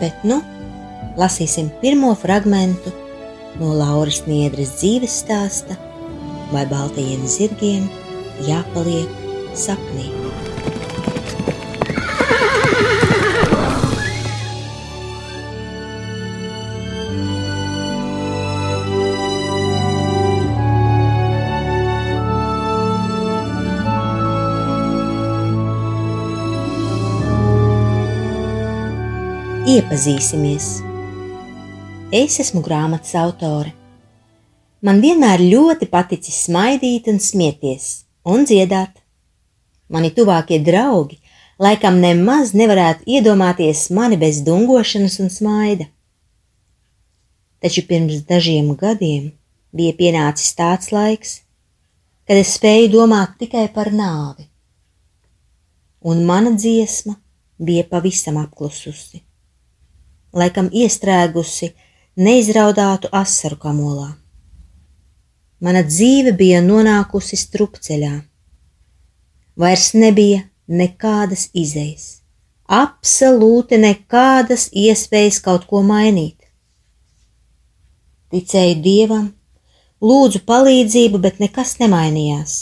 bet 0.00 0.24
nu 0.24 0.40
lasīsim 1.20 1.70
pirmo 1.82 2.12
fragmentu 2.18 2.92
no 3.60 3.74
Lauras 3.76 4.22
Niedres 4.28 4.76
dzīves 4.78 5.18
stāsta, 5.24 5.76
vai 6.52 6.64
baltajiem 6.70 7.26
zirgiem 7.28 7.88
jāpaliek 8.48 9.20
sapnī. 9.58 10.08
Iepazīsimies! 29.72 30.64
Es 32.12 32.34
esmu 32.42 32.60
grāmatas 32.66 33.14
autore. 33.16 33.70
Man 34.84 34.98
vienmēr 35.00 35.40
ļoti 35.40 35.86
paticis 35.88 36.42
smaidīt 36.48 37.08
un 37.08 37.20
smieties 37.22 37.86
un 38.34 38.44
dziedāt. 38.50 38.98
Mani 39.88 40.10
tuvākie 40.18 40.58
draugi 40.66 41.22
laikam 41.62 42.02
nemaz 42.04 42.52
nevarētu 42.58 43.08
iedomāties 43.16 43.86
mani 43.96 44.20
bez 44.20 44.42
dungošanas 44.50 45.16
un 45.24 45.32
smaida. 45.38 45.88
Taču 47.64 47.86
pirms 47.88 48.26
dažiem 48.28 48.74
gadiem 48.76 49.32
bija 49.72 49.96
pienācis 50.04 50.52
tāds 50.58 50.92
laiks, 50.92 51.36
kad 52.28 52.36
es 52.44 52.58
spēju 52.58 52.92
domāt 52.98 53.38
tikai 53.40 53.70
par 53.72 53.94
nāvi, 54.04 54.50
un 56.04 56.26
mana 56.28 56.58
dziesma 56.60 57.16
bija 57.56 57.88
pavisam 57.88 58.42
apklususi 58.42 59.28
laikam 60.32 60.68
iestrēgusi 60.72 61.72
neizraudātu 62.16 63.10
asaru 63.12 63.58
kamolā. 63.60 64.08
Mana 65.62 65.84
dzīve 65.86 66.32
bija 66.38 66.62
nonākusi 66.64 67.38
strupceļā. 67.38 68.14
Vairs 69.62 69.92
nebija 69.94 70.42
nekādas 70.66 71.48
izejas, 71.54 72.22
absolūti 72.66 73.78
nekādas 73.78 74.68
iespējas 74.72 75.38
kaut 75.44 75.68
ko 75.70 75.82
mainīt. 75.86 76.38
Ticēju 78.32 78.78
dievam, 78.82 79.26
lūdzu 80.00 80.42
palīdzību, 80.48 81.20
bet 81.20 81.40
nekas 81.42 81.76
nemainījās. 81.82 82.54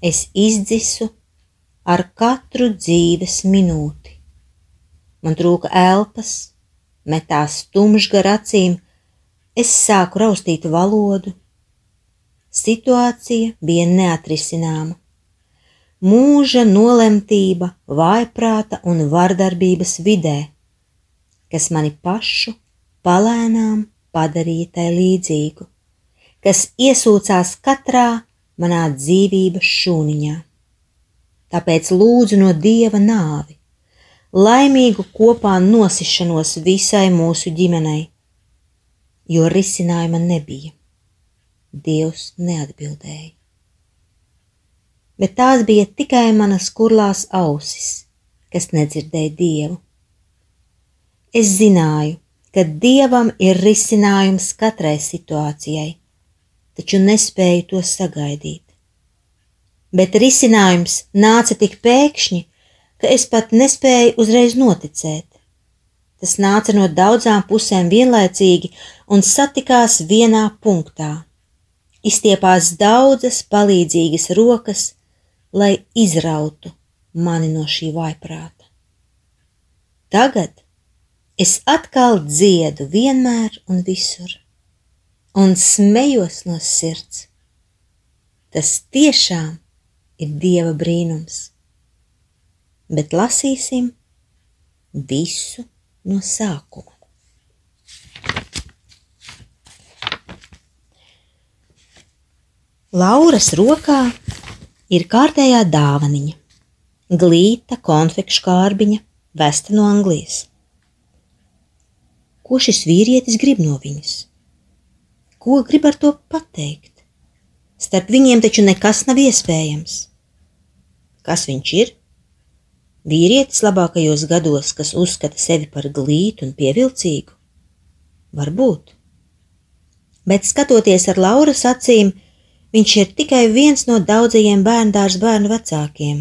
Es 0.00 0.28
izdzisu 0.32 1.10
ar 1.84 2.06
katru 2.16 2.70
dzīves 2.74 3.42
minūti. 3.44 4.14
Man 5.22 5.36
trūka 5.38 5.70
elpas, 5.74 6.54
metās 7.08 7.64
tumšs 7.72 8.10
gar 8.12 8.28
acīm, 8.36 8.78
es 9.56 9.72
sāku 9.86 10.22
raustīt 10.22 10.68
valodu. 10.70 11.34
Situācija 12.54 13.56
bija 13.60 13.86
neatrisināma. 13.90 14.94
Mūža 15.98 16.62
nolemtība, 16.68 17.72
vājprāta 17.90 18.78
un 18.86 19.02
vardarbības 19.10 19.98
vidē, 20.06 20.38
kas 21.50 21.72
mani 21.74 21.90
pašu 21.90 22.54
palēnām 23.02 23.88
padarīja 24.14 24.70
tai 24.78 24.88
līdzīgu, 24.94 25.66
kas 26.44 26.68
iesūcās 26.78 27.56
katrā 27.66 28.06
manā 28.62 28.84
dzīvības 28.94 29.74
šūniņā. 29.82 30.36
Tāpēc 31.50 31.90
lūdzu 31.98 32.38
no 32.44 32.54
dieva 32.54 33.02
nāvi, 33.02 33.57
laimīgu 34.32 35.06
kopā 35.16 35.56
nosišanos 35.64 36.58
visai 36.64 37.08
mūsu 37.12 37.52
ģimenei, 37.56 38.08
jo 39.28 39.48
risinājuma 39.48 40.20
nebija. 40.20 40.72
Dievs 41.72 42.32
neatbildēja. 42.40 43.32
Bet 45.18 45.34
tās 45.36 45.64
bija 45.66 45.84
tikai 45.84 46.30
manas 46.32 46.70
kurlās 46.70 47.26
ausis, 47.34 48.06
kas 48.52 48.70
nedzirdēja 48.72 49.34
Dievu. 49.36 49.76
Es 51.34 51.58
zināju, 51.58 52.16
ka 52.54 52.64
Dievam 52.64 53.32
ir 53.38 53.58
risinājums 53.60 54.52
katrai 54.56 54.96
situācijai, 55.02 55.98
taču 56.78 57.00
nespēju 57.02 57.66
to 57.72 57.82
sagaidīt. 57.84 58.64
Bet 59.92 60.16
risinājums 60.20 61.02
nāca 61.12 61.56
tik 61.58 61.80
pēkšņi, 61.84 62.40
ka 63.00 63.10
es 63.14 63.26
pat 63.30 63.52
nespēju 63.54 64.16
uzreiz 64.22 64.56
noticēt. 64.58 65.26
Tas 66.18 66.34
nāca 66.42 66.74
no 66.74 66.88
daudzām 66.90 67.44
pusēm 67.46 67.90
vienlaicīgi 67.92 68.72
un 69.14 69.22
satikās 69.22 70.00
vienā 70.10 70.48
punktā. 70.62 71.12
Izstiepās 72.02 72.72
daudzas 72.78 73.42
palīdzīgas 73.52 74.30
rokas, 74.38 74.82
lai 75.52 75.84
izrautu 75.94 76.72
mani 77.14 77.50
no 77.52 77.66
šī 77.70 77.92
vaiprāta. 77.94 78.66
Tagad 80.10 80.64
es 81.38 81.58
atkal 81.66 82.18
dziedu 82.26 82.88
vienmēr 82.90 83.60
un 83.70 83.82
visur, 83.86 84.30
un 85.34 85.54
smejos 85.54 86.42
no 86.48 86.58
sirds. 86.58 87.26
Tas 88.50 88.80
tiešām 88.90 89.58
ir 90.18 90.34
Dieva 90.42 90.72
brīnums 90.74 91.47
bet 92.88 93.12
lasīsim 93.12 93.90
visu 94.92 95.64
no 96.08 96.20
sākuma. 96.24 96.94
Lauras 102.88 103.50
rokā 103.52 103.98
ir 104.88 105.02
kārtējā 105.12 105.60
dāvaniņa, 105.68 106.32
glīta 107.20 107.76
konfekšu 107.84 108.46
kārbiņa, 108.46 109.02
vesta 109.36 109.74
no 109.76 109.84
Anglijas. 109.84 110.46
Ko 112.40 112.56
šis 112.56 112.86
vīrietis 112.88 113.36
grib 113.36 113.60
no 113.60 113.76
viņas? 113.82 114.14
Ko 115.36 115.60
grib 115.68 115.84
ar 115.84 116.00
to 116.00 116.14
pateikt? 116.32 117.04
Starp 117.76 118.08
viņiem 118.08 118.40
taču 118.40 118.64
nekas 118.64 119.04
nav 119.06 119.20
iespējams. 119.20 119.98
Kas 121.28 121.44
viņš 121.50 121.74
ir? 121.82 121.97
Vīrietis 123.08 123.62
labākajos 123.64 124.26
gados, 124.28 124.74
kas 124.76 124.90
uzskata 124.92 125.38
sevi 125.40 125.68
par 125.72 125.86
glītu 125.96 126.44
un 126.44 126.50
pievilcīgu? 126.56 127.32
Varbūt. 128.36 128.90
Bet 130.28 130.44
skatoties 130.44 131.06
ar 131.08 131.20
Lauras 131.24 131.62
acīm, 131.70 132.10
viņš 132.76 132.96
ir 133.00 133.14
tikai 133.20 133.46
viens 133.54 133.86
no 133.88 133.96
daudzajiem 134.10 134.64
bērndārs 134.66 135.16
bērnu 135.22 135.48
vecākiem, 135.48 136.18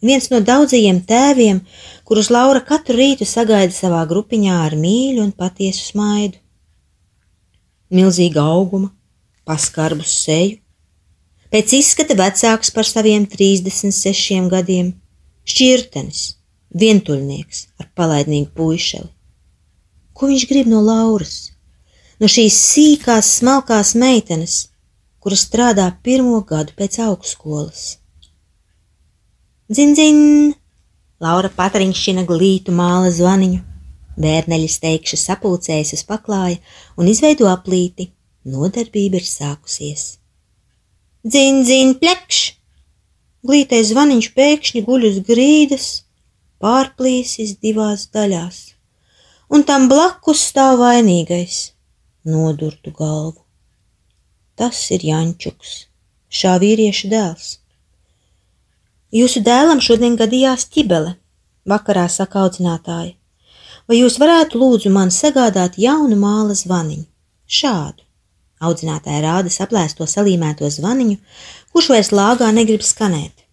viens 0.00 0.30
no 0.32 0.40
daudzajiem 0.40 1.02
tēviem, 1.10 1.60
kurus 2.08 2.30
Laura 2.32 2.64
katru 2.70 2.96
rītu 3.02 3.28
sagaida 3.28 3.76
savā 3.76 4.00
grupiņā 4.08 4.62
ar 4.62 4.78
mīļu 4.80 5.26
un 5.26 5.34
patiesu 5.36 5.90
smaidu. 5.90 6.40
Milzīga 7.92 8.46
auguma, 8.54 8.94
paskarbus 9.44 10.16
seju, 10.24 10.56
pēc 11.52 11.76
izskata 11.82 12.16
vecāks 12.16 12.72
par 12.72 12.88
saviem 12.88 13.28
36 13.28 14.48
gadiem 14.48 14.94
šķirtenis, 15.50 16.20
vientuļnieks 16.80 17.64
ar 17.80 17.88
palaidnīgu 17.98 18.50
puišeli. 18.56 19.08
Ko 20.14 20.28
viņš 20.30 20.44
grib 20.50 20.68
no 20.70 20.82
Lauras? 20.84 21.50
No 22.20 22.28
šīs 22.28 22.58
sīkās, 22.60 23.30
smalkās 23.38 23.94
meitenes, 23.96 24.56
kura 25.20 25.38
strādā 25.40 25.86
pirmo 26.04 26.42
gadu 26.48 26.76
pēc 26.76 26.98
augstskolas. 27.06 27.96
Dzin, 29.70 29.94
dzin! 29.96 30.20
Laura 31.20 31.50
patriņšķina 31.56 32.24
glītu 32.28 32.72
māla 32.76 33.10
zvaniņu. 33.14 33.60
Bērneļa 34.20 34.70
steigša 34.72 35.18
sapulcējas 35.20 35.94
uz 35.96 36.04
paklāja 36.08 36.58
un 37.00 37.08
izveido 37.08 37.48
aplīti. 37.48 38.10
Nodarbība 38.50 39.20
ir 39.20 39.26
sākusies. 39.28 40.06
Dzin, 41.24 41.62
dzin, 41.64 41.94
plekš! 42.00 42.59
Glītais 43.46 43.88
zvaniņš 43.88 44.26
pēkšņi 44.36 44.82
guļ 44.84 45.06
uz 45.08 45.20
grīdas, 45.24 45.84
pārplīsis 46.60 47.54
divās 47.64 48.02
daļās, 48.12 48.58
un 49.48 49.64
tam 49.68 49.86
blakus 49.88 50.42
stāv 50.50 50.80
vainīgais, 50.82 51.60
nodurtu 52.28 52.92
galvu. 52.98 53.40
Tas 54.60 54.82
ir 54.92 55.06
Jančuks, 55.08 55.72
šā 56.28 56.58
vīrieša 56.60 57.08
dēls. 57.14 57.48
Jūsu 59.16 59.40
dēlam 59.46 59.80
šodien 59.80 60.20
gadījās 60.20 60.68
ķibele, 60.74 61.16
vakarā 61.64 62.04
saka 62.12 62.44
audzinātāja. 62.44 63.16
Vai 63.88 64.02
jūs 64.02 64.20
varētu 64.20 64.60
lūdzu 64.60 64.92
man 64.92 65.08
sagādāt 65.10 65.80
jaunu 65.80 66.20
māla 66.20 66.54
zvaniņu? 66.54 67.08
Šādu. 67.50 68.04
Audzinātāja 68.60 69.22
rāda 69.24 69.52
saplēsto 69.52 70.06
salīmēto 70.10 70.68
zvaniņu, 70.68 71.16
kurš 71.72 71.90
vairs 71.94 72.12
lāgā 72.12 72.50
negrib 72.52 72.84
skanēt. 72.84 73.46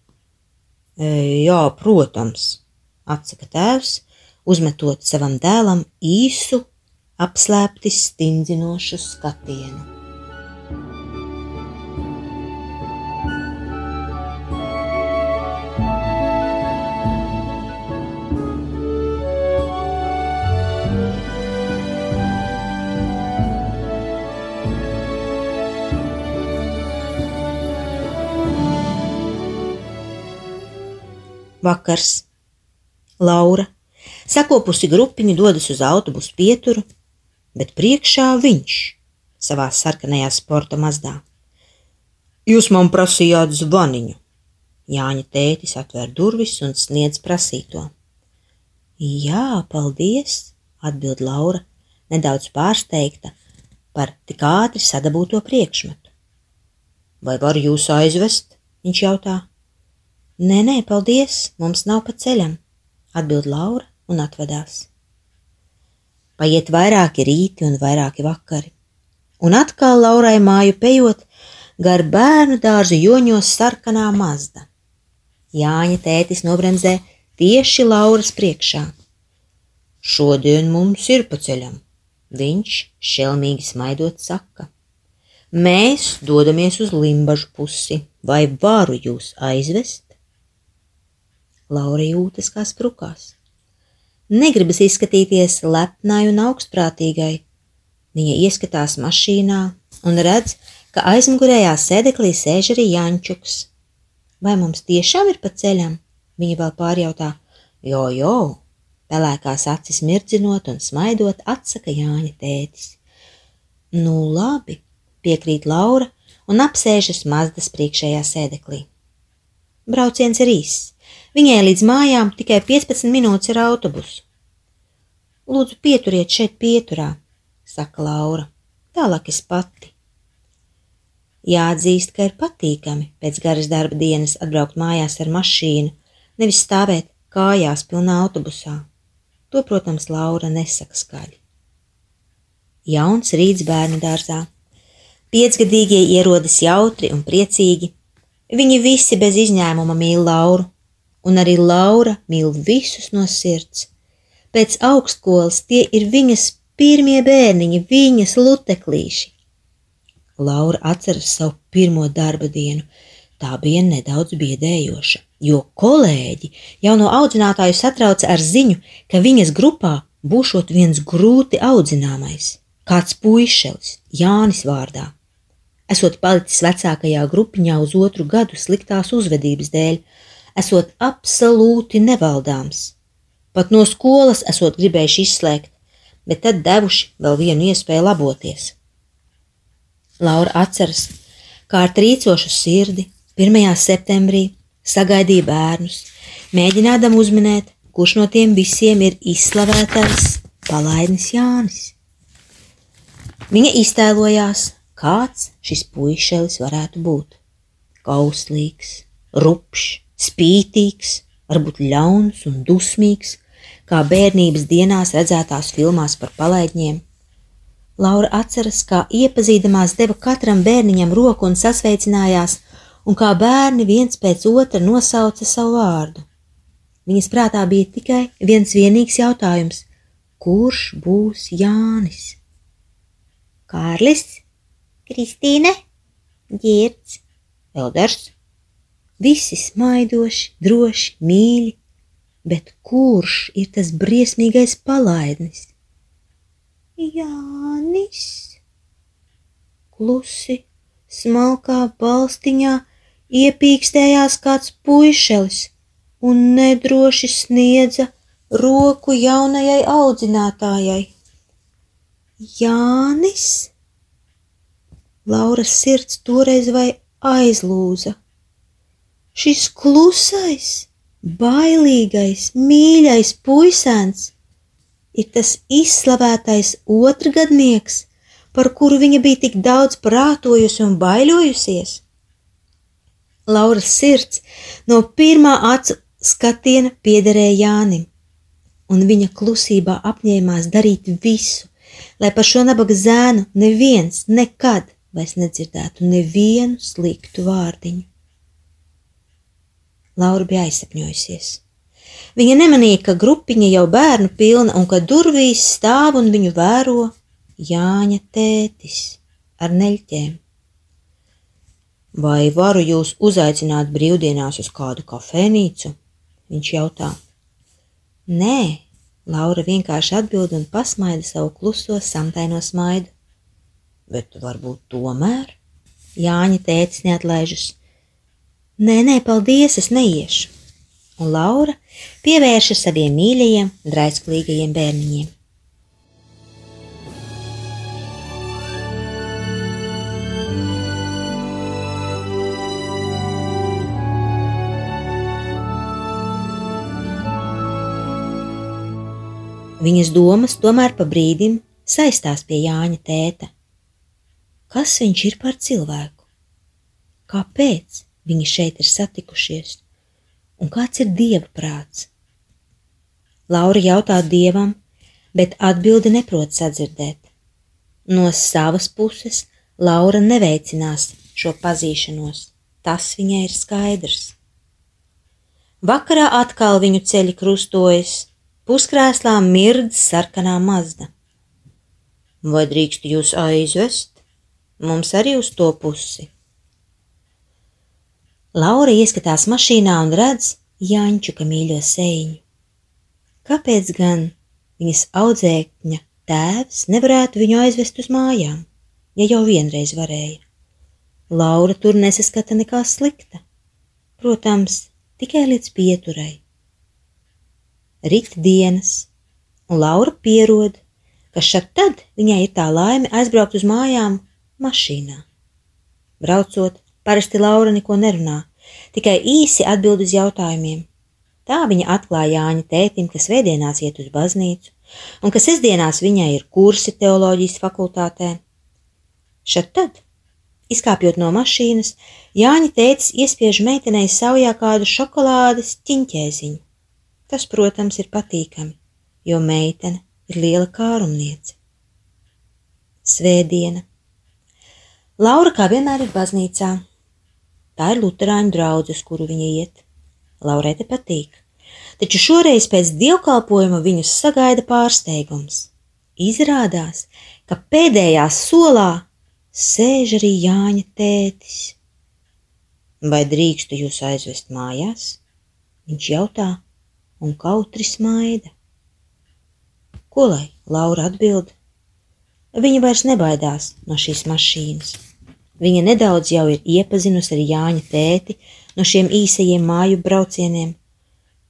E, 0.98 1.12
jā, 1.46 1.60
protams, 1.80 2.48
atsaka 3.08 3.48
tēvs, 3.48 3.94
uzmetot 4.48 5.06
savam 5.06 5.38
dēlam 5.42 5.86
īsu, 6.04 6.64
apslēpti 7.18 7.92
stingzinošu 7.94 9.00
skatienu. 9.00 9.97
Vakars. 31.68 32.10
Laura, 33.18 33.66
sakopusi 34.30 34.88
grupiņu, 34.90 35.34
dodas 35.38 35.68
uz 35.74 35.80
autobusu 35.82 36.34
pieturu, 36.38 36.84
bet 37.58 37.74
priekšā 37.78 38.30
viņš 38.42 38.76
savā 39.42 39.68
sarkanajā 39.74 40.30
sporta 40.34 40.78
mazdā. 40.78 41.18
Jūs 42.48 42.70
man 42.74 42.88
prasījāt 42.94 43.52
zvaniņu. 43.58 44.14
Jāņa 44.88 45.24
tētis 45.34 45.74
atver 45.76 46.12
durvis 46.16 46.54
un 46.64 46.72
sniedz 46.78 47.20
prasīto. 47.20 47.82
Jā, 48.98 49.64
paldies, 49.68 50.54
atbild 50.80 51.20
Laura, 51.20 51.60
nedaudz 52.08 52.48
pārsteigta 52.54 53.34
par 53.92 54.14
tik 54.26 54.42
ātri 54.46 54.80
sadabūto 54.80 55.42
priekšmetu. 55.44 56.14
Vai 57.20 57.36
var 57.42 57.58
jūs 57.60 57.90
aizvest? 57.92 58.56
Viņš 58.86 59.02
jautā. 59.02 59.36
Nē, 60.38 60.60
nē, 60.62 60.74
paldies, 60.86 61.36
mums 61.58 61.80
nav 61.90 62.04
pa 62.06 62.12
ceļam, 62.14 62.52
atbild 63.10 63.48
Laura 63.50 63.88
un 64.06 64.20
atvedās. 64.22 64.84
Paiet 66.38 66.70
vairāki 66.70 67.24
rīti 67.26 67.66
un 67.66 67.74
vairāki 67.80 68.22
vakari, 68.22 68.70
un 69.42 69.58
atkal 69.58 69.98
Laurai 70.04 70.36
māju 70.38 70.78
pejot, 70.78 71.26
gar 71.82 72.06
bērnu 72.14 72.60
dārzu 72.62 73.00
joņos 73.00 73.50
sarkanā 73.58 74.06
mazda. 74.14 74.68
Jāņa 75.50 75.98
tētis 76.06 76.46
nobremzē 76.46 77.00
tieši 77.34 77.90
Lauras 77.90 78.30
priekšā. 78.30 78.86
Šodien 79.98 80.70
mums 80.70 81.10
ir 81.10 81.26
pa 81.26 81.42
ceļam, 81.42 81.80
viņš 82.30 82.82
šelmīgi 83.02 83.72
smaidot 83.74 84.22
saka. 84.22 84.70
Mēs 85.50 86.20
dodamies 86.22 86.78
uz 86.78 86.94
Limbažu 86.94 87.50
pusi, 87.56 88.04
vai 88.22 88.44
varu 88.46 88.94
jūs 88.94 89.34
aizvest? 89.42 90.04
Laura 91.68 92.04
jūtas 92.04 92.48
kā 92.54 92.64
sprukās. 92.64 93.34
Negribas 94.28 94.80
izskatīties 94.84 95.62
lepnai 95.64 96.26
un 96.30 96.40
augstprātīgai. 96.46 97.42
Viņa 98.16 98.34
ieskatās 98.44 98.96
mašīnā 99.00 99.60
un 100.08 100.20
redz, 100.24 100.56
ka 100.92 101.04
aizmugurējā 101.12 101.74
sēdeklī 101.80 102.32
sēž 102.36 102.72
arī 102.74 102.88
Jančuks. 102.94 103.58
Vai 104.44 104.56
mums 104.60 104.84
tiešām 104.88 105.28
ir 105.32 105.40
pa 105.42 105.52
ceļam? 105.52 105.98
Viņa 106.38 106.58
vēl 106.60 106.74
pārjautā, 106.78 107.32
jo, 107.84 108.04
jo, 108.14 108.34
pelēkās 109.10 109.66
acis 109.72 110.02
mirdzinot 110.06 110.68
un 110.72 110.78
smaidot, 110.80 111.40
atsaka 111.44 111.92
Jāņa 111.92 112.34
tētis. 112.40 112.92
Nu, 113.96 114.28
labi, 114.32 114.78
piekrīt 115.24 115.66
Laura 115.68 116.08
un 116.48 116.62
apsēžas 116.64 117.24
Mazdas 117.28 117.68
priekšējā 117.74 118.22
sēdeklī. 118.24 118.84
Brauciens 119.88 120.40
ir 120.44 120.52
īss 120.52 120.92
Viņai 121.38 121.58
līdz 121.62 121.84
mājām 121.86 122.30
tikai 122.34 122.56
15 122.66 123.12
minūtes 123.14 123.52
ar 123.52 123.60
autobusu. 123.68 124.24
Lūdzu, 125.46 125.76
pieturiet 125.78 126.32
šeit 126.34 126.56
pieturā, 126.58 127.12
saka 127.62 128.02
Laura. 128.02 128.48
Tālāk 128.90 129.28
es 129.30 129.38
pati. 129.46 129.92
Jāatzīst, 131.46 132.10
ka 132.16 132.26
ir 132.26 132.32
patīkami 132.40 133.12
pēc 133.22 133.38
garas 133.44 133.68
darba 133.70 133.94
dienas 134.00 134.34
atbraukt 134.42 134.74
mājās 134.82 135.14
ar 135.22 135.30
mašīnu, 135.36 135.92
nevis 136.42 136.58
stāvēt 136.64 137.06
kājās 137.30 137.84
pilnā 137.86 138.16
autobusā. 138.24 138.74
To, 139.54 139.62
protams, 139.68 140.08
Laura 140.10 140.50
nesaka 140.50 140.98
skaļi. 140.98 141.38
Jauns 142.98 143.30
rīts 143.38 143.62
bērnu 143.68 144.00
dārzā. 144.02 144.40
Piecgadīgie 145.30 146.02
ierodas 146.16 146.58
jautri 146.66 147.12
un 147.14 147.22
priecīgi. 147.22 147.92
Viņi 148.58 148.82
visi 148.82 149.20
bez 149.22 149.38
izņēmuma 149.38 149.94
mīl 149.94 150.26
Lauru, 150.26 150.66
un 151.28 151.40
arī 151.42 151.56
Laura 151.60 152.16
mīl 152.32 152.52
visus 152.52 153.10
no 153.12 153.26
sirds. 153.28 153.88
Pēc 154.54 154.78
augstskolas 154.84 155.60
tie 155.68 155.82
ir 155.92 156.08
viņas 156.12 156.46
pirmie 156.80 157.20
bērniņi, 157.26 157.84
viņas 157.90 158.34
luteklīši. 158.40 159.28
Laura 160.38 160.78
atceras 160.92 161.34
savu 161.36 161.56
pirmo 161.74 162.06
darba 162.08 162.48
dienu. 162.48 162.84
Tā 163.38 163.54
bija 163.62 163.84
nedaudz 163.86 164.34
biedējoša, 164.38 165.20
jo 165.46 165.60
kolēģi 165.78 166.50
jau 166.82 166.94
no 166.98 167.10
audzinātāju 167.14 167.76
satrauca 167.78 168.30
ar 168.34 168.42
ziņu, 168.42 168.80
ka 169.10 169.20
viņas 169.22 169.52
grupā 169.54 169.92
būšot 170.26 170.72
viens 170.74 170.98
grūti 171.06 171.60
audzināmais, 171.62 172.56
kāds 172.88 173.14
puišelis, 173.22 173.98
Jānis 174.10 174.64
vārdā. 174.66 175.12
Esot 175.88 176.18
palicis 176.20 176.64
vecākajā 176.66 177.22
grupiņā 177.30 177.78
uz 177.80 177.94
otru 177.96 178.26
gadu 178.28 178.58
sliktās 178.58 179.12
uzvedības 179.14 179.70
dēļ, 179.72 180.00
esot 180.56 180.94
absolūti 181.02 182.00
nevaldāms. 182.04 182.94
Pat 183.52 183.72
no 183.74 183.84
skolas 183.88 184.44
esot 184.48 184.78
gribējuši 184.78 185.24
izslēgt, 185.26 185.70
bet 186.28 186.44
tad 186.44 186.62
devuši 186.64 187.08
vēl 187.18 187.38
vienu 187.40 187.70
iespēju 187.72 188.04
laboties. 188.04 188.72
Laura 190.20 190.52
atceras, 190.62 191.08
kā 191.70 191.84
ar 191.86 191.94
trīcošu 191.94 192.50
sirdi 192.52 193.08
1. 193.38 193.58
septembrī 193.78 194.44
sagaidīja 194.88 195.46
bērnus, 195.46 196.00
mēģinādam 196.56 197.14
uzminēt, 197.18 197.70
kurš 197.92 198.16
no 198.18 198.26
tiem 198.30 198.54
visiem 198.56 199.02
ir 199.06 199.18
izslavētais 199.20 200.38
palaidnis 200.68 201.30
Jānis. 201.34 201.78
Viņa 203.48 203.72
iztēlojās, 203.80 204.64
kāds 204.98 205.52
šis 205.64 205.86
puišelis 205.94 206.58
varētu 206.60 207.00
būt. 207.04 207.38
Kauslīgs, 208.04 208.90
rupšs, 209.32 210.02
spītīgs, 210.18 211.22
varbūt 211.48 211.80
ļauns 211.80 212.44
un 212.50 212.62
dusmīgs, 212.66 213.36
kā 213.88 214.02
bērnības 214.04 214.66
dienās 214.70 215.14
redzētās 215.16 215.72
filmās 215.76 216.16
par 216.20 216.32
palaidņiem. 216.36 217.00
Laura 217.98 218.28
atceras, 218.40 218.84
kā 218.86 219.06
iepazīdamās 219.10 219.96
deva 219.98 220.14
katram 220.14 220.62
bērniņam 220.66 221.14
roku 221.16 221.48
un 221.48 221.56
sasveicinājās, 221.58 222.58
un 223.08 223.16
kā 223.18 223.32
bērni 223.38 223.86
viens 223.88 224.20
pēc 224.20 224.44
otra 224.50 224.80
nosauca 224.82 225.46
savu 225.48 225.78
vārdu. 225.80 226.22
Viņas 227.08 227.30
prātā 227.32 227.62
bija 227.66 227.88
tikai 227.94 228.22
viens 228.44 228.74
vienīgs 228.76 229.18
jautājums- 229.18 229.84
kurš 230.44 230.82
būs 231.04 231.48
Jānis? 231.50 232.36
Kārlis, 233.68 234.42
Kristīne, 235.08 235.72
Girts, 236.52 237.20
Elders, 237.74 238.30
Visi 239.18 239.56
smaidoši, 239.58 240.52
droši, 240.62 241.16
mīļi, 241.28 241.72
bet 242.46 242.74
kurš 242.86 243.38
ir 243.58 243.72
tas 243.74 243.90
briesmīgais 244.02 244.76
palaidnis? 244.86 245.66
Jānis. 246.98 248.22
Klusi, 249.94 250.60
smalkā 251.10 251.80
balstiņā 251.98 252.74
iepīkstējās 253.42 254.38
kāds 254.44 254.70
puišelis 254.86 255.64
un 256.22 256.44
nedroši 256.54 257.30
sniedza 257.30 258.08
roku 258.62 259.14
jaunajai 259.14 259.82
audzinātājai. 259.90 261.02
Jānis? 262.60 263.48
Lauras 265.28 265.74
sirds 265.82 266.22
toreiz 266.24 266.70
vai 266.72 266.88
aizlūza. 267.20 268.14
Šis 269.38 269.68
klusais, 269.70 270.88
bailīgais, 271.22 272.48
mīļais 272.58 273.36
puisēns 273.46 274.32
ir 275.14 275.28
tas 275.34 275.52
izslavētais 275.70 276.72
otrgadnieks, 276.90 278.00
par 278.50 278.72
kuru 278.74 278.98
viņa 278.98 279.20
bija 279.22 279.42
tik 279.44 279.54
daudz 279.62 280.00
prātojusi 280.02 280.82
un 280.88 280.98
baiļojusies. 280.98 281.94
Lauras 283.46 283.94
sirds 284.00 284.42
no 284.90 285.00
pirmā 285.20 285.54
acu 285.70 286.00
skatiena 286.32 286.90
piederēja 287.06 287.54
Jānim, 287.62 288.04
un 288.90 289.06
viņa 289.06 289.30
klusībā 289.38 290.00
apņēmās 290.12 290.66
darīt 290.74 291.14
visu, 291.22 291.70
lai 292.18 292.34
par 292.34 292.50
šo 292.50 292.66
nabaga 292.66 292.98
zēnu 293.06 293.46
neviens 293.54 294.24
nekad 294.26 294.90
vairs 295.14 295.38
nedzirdētu 295.38 296.10
nevienu 296.10 296.82
sliktu 296.82 297.46
vārdiņu. 297.46 298.07
Laura 300.18 300.46
bija 300.48 300.66
aizsapņojusies. 300.66 301.52
Viņa 302.38 302.56
nemanīja, 302.58 302.98
ka 303.06 303.14
grupiņa 303.18 303.68
jau 303.72 303.86
bērnu 303.90 304.32
pilna 304.38 304.74
un 304.78 304.86
ka 304.90 305.00
durvīs 305.02 305.62
stāv 305.76 306.18
un 306.20 306.32
viņu 306.34 306.52
vēro 306.56 307.08
Jāņa 307.58 308.20
tētis 308.34 308.98
ar 309.58 309.72
neļķēm. 309.74 310.36
Vai 312.22 312.50
varu 312.54 312.82
jūs 312.82 313.16
uzaicināt 313.18 313.90
brīvdienās 313.94 314.60
uz 314.62 314.68
kādu 314.74 315.02
kafejnīcu? 315.06 315.90
Viņš 316.50 316.70
jautā. 316.74 317.10
Nē, 318.30 318.78
Laura 319.28 319.62
vienkārši 319.66 320.14
atbild 320.20 320.54
un 320.56 320.64
pasmaida 320.70 321.26
savu 321.26 321.50
kluso 321.54 321.98
samtaino 322.02 322.62
smaidu. 322.64 323.10
Bet 324.08 324.38
varbūt 324.40 324.86
tomēr? 324.94 325.50
Jāņa 326.18 326.62
tēcis 326.64 327.04
neatlaižas. 327.04 327.66
Nē, 328.78 329.00
nē, 329.02 329.16
paldies, 329.26 329.74
es 329.80 329.88
neiešu. 329.90 330.52
Un 331.18 331.32
Laura 331.34 331.72
pievērša 332.22 332.76
saviem 332.78 333.16
mīļajiem, 333.18 333.72
draisklīgajiem 333.90 334.76
bērniņiem. 334.76 335.26
Viņas 349.82 350.14
domas 350.14 350.54
tomēr 350.62 350.94
pa 350.94 351.02
brīdim 351.02 351.58
saistās 351.82 352.46
pie 352.46 352.62
Jāņa 352.68 353.02
tēta. 353.02 353.50
Kas 354.70 355.00
viņš 355.02 355.30
ir 355.32 355.42
par 355.42 355.58
cilvēku? 355.58 356.28
Kāpēc 357.26 358.04
viņi 358.28 358.46
šeit 358.46 358.80
ir 358.82 358.88
satikušies? 358.88 359.78
Un 360.62 360.70
kāds 360.74 361.00
ir 361.02 361.12
dieva 361.18 361.46
prāts? 361.54 362.08
Laura 363.48 363.80
jautā 363.80 364.20
dievam, 364.22 364.74
bet 365.32 365.56
atbildi 365.58 366.12
neprot 366.12 366.52
sadzirdēt. 366.52 367.18
No 368.08 368.30
savas 368.32 368.88
puses 368.88 369.46
Laura 369.78 370.20
neveicinās 370.20 371.12
šo 371.38 371.54
pazīšanos, 371.62 372.48
tas 372.82 373.12
viņai 373.18 373.44
ir 373.46 373.54
skaidrs. 373.54 374.24
Vakarā 375.80 376.26
atkal 376.40 376.80
viņu 376.82 377.04
ceļi 377.06 377.36
krustojas, 377.38 378.16
Puskrēslā 378.68 379.38
mirdz 379.40 379.96
sarkanā 379.96 380.58
mazda. 380.60 381.06
Vai 382.44 382.66
drīkstu 382.68 383.08
jūs 383.08 383.30
aizvest? 383.40 384.10
Mums 384.84 385.14
arī 385.16 385.38
uz 385.40 385.48
to 385.56 385.70
pusi. 385.72 386.26
Laura 388.56 388.92
ieskatās 388.94 389.44
mašīnā 389.50 389.98
un 390.06 390.14
redz 390.16 390.56
Jančuka 390.80 391.44
mīļo 391.44 391.78
sēņu. 391.84 392.38
Kāpēc 393.48 393.92
gan 393.96 394.24
viņas 394.80 395.04
audzēkņa 395.12 396.00
tēvs 396.28 396.86
nevarētu 396.88 397.42
viņu 397.42 397.60
aizvest 397.64 398.00
uz 398.00 398.08
mājām, 398.12 398.64
ja 399.20 399.28
jau 399.28 399.44
vienreiz 399.44 399.92
varēja? 399.96 400.40
Laura 401.28 401.76
tur 401.76 401.94
nesaskata 401.94 402.56
nekā 402.56 402.82
slikta. 402.88 403.44
Protams, 404.18 404.88
tikai 405.20 405.44
līdz 405.52 405.72
pieturai 405.76 406.38
rīt 408.02 408.36
dienas, 408.36 409.08
un 409.68 409.80
Laura 409.82 410.12
pierod, 410.22 410.78
ka 411.34 411.42
šad 411.42 411.70
tad 411.74 412.02
viņai 412.18 412.42
ir 412.46 412.52
tā 412.54 412.68
laime 412.72 413.10
aizbraukt 413.12 413.56
uz 413.58 413.64
mājām 413.66 414.20
mašīnā. 414.62 415.24
Braucot, 416.22 416.80
parasti 417.08 417.40
Laura 417.40 417.72
neko 417.72 417.96
nerunā, 417.96 418.42
tikai 418.92 419.16
īsi 419.24 419.64
atbild 419.64 420.04
uz 420.04 420.12
jautājumiem. 420.12 420.84
Tā 421.48 421.62
viņa 421.70 421.86
atklāja 421.94 422.42
Jāņa 422.42 422.66
tētim, 422.68 423.06
ka 423.08 423.20
svētdienās 423.24 423.80
iet 423.80 423.96
uz 424.02 424.10
baznīcu, 424.12 424.74
un 425.24 425.32
ka 425.32 425.40
sestdienās 425.40 426.02
viņai 426.04 426.28
ir 426.34 426.44
kursi 426.52 426.92
teoloģijas 427.00 427.56
fakultātē. 427.62 428.34
Šad 429.48 429.70
tad, 429.72 430.02
izkāpjot 430.68 431.16
no 431.20 431.30
mašīnas, 431.32 431.94
Jāņa 432.36 432.68
tētis 432.76 433.14
iespiež 433.16 433.62
meitenei 433.64 434.10
saujā 434.12 434.52
kādu 434.60 434.88
šokolādes 434.88 435.78
ķiņķēziņu. 435.88 436.60
Tas, 437.28 437.48
protams, 437.48 437.96
ir 438.00 438.12
patīkami, 438.12 438.74
jo 439.24 439.40
meitene 439.40 440.02
ir 440.28 440.40
liela 440.40 440.68
kārumniece. 440.68 441.56
Svētdiena. 443.08 443.86
Laura 445.18 445.50
kā 445.56 445.66
vienmēr 445.72 446.04
ir 446.04 446.12
baznīcā. 446.12 446.68
Tā 447.78 447.92
ir 447.94 448.02
luterāņu 448.02 448.50
draudzes, 448.54 449.04
kuru 449.06 449.28
viņa 449.28 449.48
iet. 449.62 449.84
Laurai 450.42 450.74
te 450.78 450.86
patīk, 450.86 451.34
taču 451.98 452.18
šoreiz 452.22 452.66
pēc 452.70 452.92
dievkalpojuma 452.98 453.78
viņus 453.84 454.14
sagaida 454.22 454.64
pārsteigums. 454.66 455.68
Izrādās, 456.18 457.06
ka 457.46 457.58
pēdējā 457.70 458.26
solā 458.34 458.90
sēž 459.54 460.16
arī 460.18 460.30
Jāņa 460.44 460.84
tētis. 460.98 461.58
Vai 462.98 463.22
drīkstu 463.30 463.78
jūs 463.78 464.00
aizvest 464.06 464.50
mājās? 464.54 465.20
Viņš 465.86 466.08
jautā, 466.10 466.48
un 467.22 467.34
kautri 467.38 467.86
smaida. 467.86 468.50
Ko 470.10 470.26
lai 470.32 470.48
Laura 470.66 471.06
atbild? 471.10 471.54
Viņa 472.58 472.82
vairs 472.82 473.04
nebaidās 473.06 473.74
no 473.86 473.94
šīs 473.94 474.26
mašīnas. 474.26 474.96
Viņa 475.58 475.82
nedaudz 475.90 476.30
jau 476.32 476.46
ir 476.52 476.62
iepazinusi 476.62 477.34
ar 477.34 477.42
Jāņa 477.52 477.84
tēti 477.90 478.38
no 478.78 478.86
šiem 478.86 479.10
īsajiem 479.10 479.64
māju 479.66 479.98
braucieniem. 480.04 480.74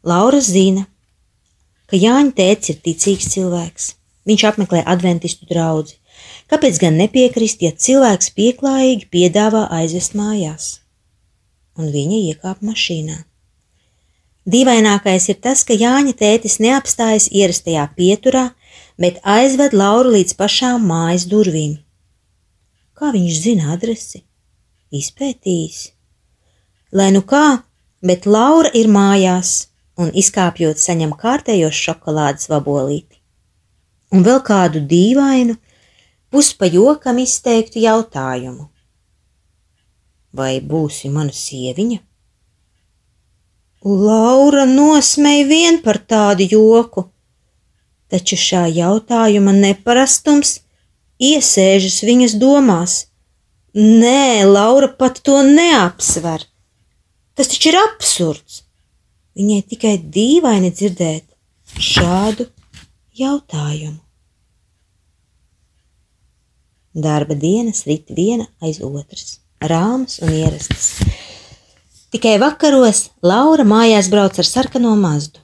Laura 0.09 0.41
zina, 0.41 0.87
ka 1.91 2.01
Jāņa 2.01 2.33
tēts 2.39 2.73
ir 2.73 2.81
ticīgs 2.85 3.29
cilvēks. 3.35 3.95
Viņš 4.29 4.45
apmeklē 4.51 4.83
adventistu 4.85 5.49
draugu. 5.49 5.97
Kāpēc 6.49 6.81
gan 6.81 6.97
nepiekrist, 7.01 7.63
ja 7.63 7.73
cilvēks 7.73 8.33
pieklājīgi 8.37 9.09
piedāvā 9.13 9.67
aizvest 9.79 10.17
mājās? 10.19 10.79
Un 11.79 11.93
viņa 11.93 12.21
iekāpa 12.33 12.65
mašīnā. 12.65 13.19
Dīvainākais 14.49 15.29
ir 15.29 15.37
tas, 15.45 15.63
ka 15.69 15.77
Jāņa 15.77 16.15
tētis 16.17 16.57
neapstājas 16.65 17.29
ierastajā 17.29 17.85
pieturā, 17.97 18.47
bet 18.97 19.21
aizved 19.23 19.77
Lauru 19.77 20.15
līdz 20.17 20.35
pašām 20.41 20.89
mājas 20.89 21.29
durvīm. 21.29 21.77
Kā 22.99 23.13
viņš 23.15 23.37
zina 23.45 23.69
adresi? 23.77 24.25
Izpētījis. 24.91 25.83
Lai 26.99 27.13
nu 27.15 27.21
kā, 27.23 27.61
bet 28.03 28.27
Laura 28.27 28.73
ir 28.75 28.89
mājās 28.91 29.69
un 30.03 30.11
izkāpjot 30.23 30.81
saņem 30.83 31.13
kārtējos 31.21 31.79
šokolādes 31.79 32.51
vabolīti. 32.51 33.21
Un 34.11 34.27
vēl 34.27 34.41
kādu 34.43 34.83
dīvainu, 34.91 35.55
puspa 36.33 36.67
jokam 36.67 37.23
izteiktu 37.23 37.85
jautājumu. 37.85 38.67
Vai 40.35 40.59
būsi 40.59 41.13
mana 41.13 41.35
sieviņa? 41.35 42.03
Laura 43.87 44.65
nosmēja 44.67 45.45
vien 45.47 45.79
par 45.85 46.03
tādu 46.03 46.49
joku, 46.51 47.07
taču 48.11 48.35
šā 48.35 48.67
jautājuma 48.75 49.55
neparastums 49.55 50.59
iesēžas 51.19 52.01
viņas 52.07 52.37
domās. 52.41 52.99
Nē, 53.75 54.47
Laura 54.49 54.89
pat 54.89 55.21
to 55.23 55.43
neapsver. 55.45 56.45
Tas 57.39 57.51
taču 57.53 57.71
ir 57.71 57.79
absurds. 57.79 58.63
Viņai 59.39 59.61
tikai 59.71 59.95
dīvaini 60.03 60.73
dzirdēt 60.75 61.27
šādu 61.79 62.49
jautājumu. 63.19 64.01
Darba 66.99 67.37
dienas 67.39 67.85
rit 67.87 68.09
viena 68.11 68.49
aiz 68.65 68.81
otras, 68.83 69.39
rāmas 69.63 70.19
un 70.25 70.33
ierastas. 70.35 70.97
Tikai 72.11 72.39
vakaros 72.43 73.11
Laura 73.23 73.63
mājās 73.69 74.09
brauc 74.11 74.41
ar 74.41 74.49
sarkano 74.49 74.97
mazdu. 74.99 75.39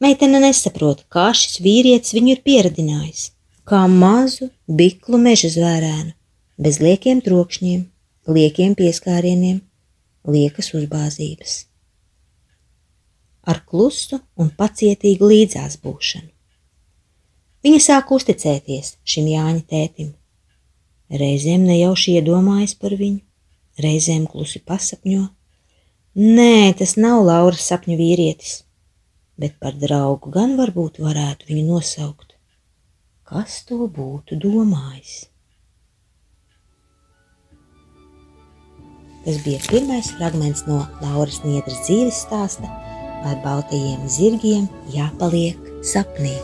Meitene 0.00 0.40
nesaprot, 0.40 1.04
kā 1.12 1.28
šis 1.36 1.60
vīrietis 1.62 2.14
viņu 2.16 2.36
ir 2.36 2.40
pieradinājis, 2.46 3.26
kā 3.68 3.82
mazu, 3.88 4.50
biklu 4.66 5.20
meža 5.22 5.50
zvērēnu, 5.54 6.12
bez 6.62 6.78
liekiem 6.82 7.22
trokšņiem, 7.24 7.84
liekiem 8.28 8.74
pieskārieniem, 8.78 9.60
liekas 10.28 10.72
uzbāzības. 10.78 11.54
Ar 13.42 13.62
klusu 13.66 14.20
un 14.38 14.52
pacietīgu 14.58 15.28
līdzās 15.32 15.80
būšanu. 15.82 16.30
Viņa 17.62 17.78
sāk 17.82 18.10
uzticēties 18.14 18.96
šim 19.06 19.28
Jāņa 19.30 19.62
tētim. 19.70 20.10
Reizēm 21.12 21.66
nejauši 21.66 22.16
iedomājas 22.18 22.74
par 22.78 22.96
viņu, 22.98 23.20
reizēm 23.82 24.26
klusi 24.30 24.62
pasapņo. 24.66 25.28
Nē, 26.18 26.74
tas 26.78 26.96
nav 26.98 27.22
Lauras 27.26 27.68
sapņu 27.70 27.96
vīrietis, 28.00 28.62
bet 29.38 29.54
par 29.62 29.78
draugu 29.78 30.32
gan 30.34 30.56
varbūt 30.58 30.98
varētu 31.02 31.48
viņu 31.50 31.66
nosaukt. 31.70 32.31
Kas 33.32 33.62
to 33.64 33.86
būtu 33.88 34.36
domājis? 34.36 35.12
Tas 39.24 39.38
bija 39.46 39.62
pirmais 39.70 40.10
fragments 40.18 40.66
no 40.66 40.82
Lauras 41.00 41.38
Niedras 41.46 41.80
dzīves 41.86 42.18
stāsta, 42.26 42.68
vai 43.22 43.32
baltajiem 43.46 44.04
zirgiem 44.04 44.66
jāpaliek 44.92 45.70
sapnī. 45.94 46.34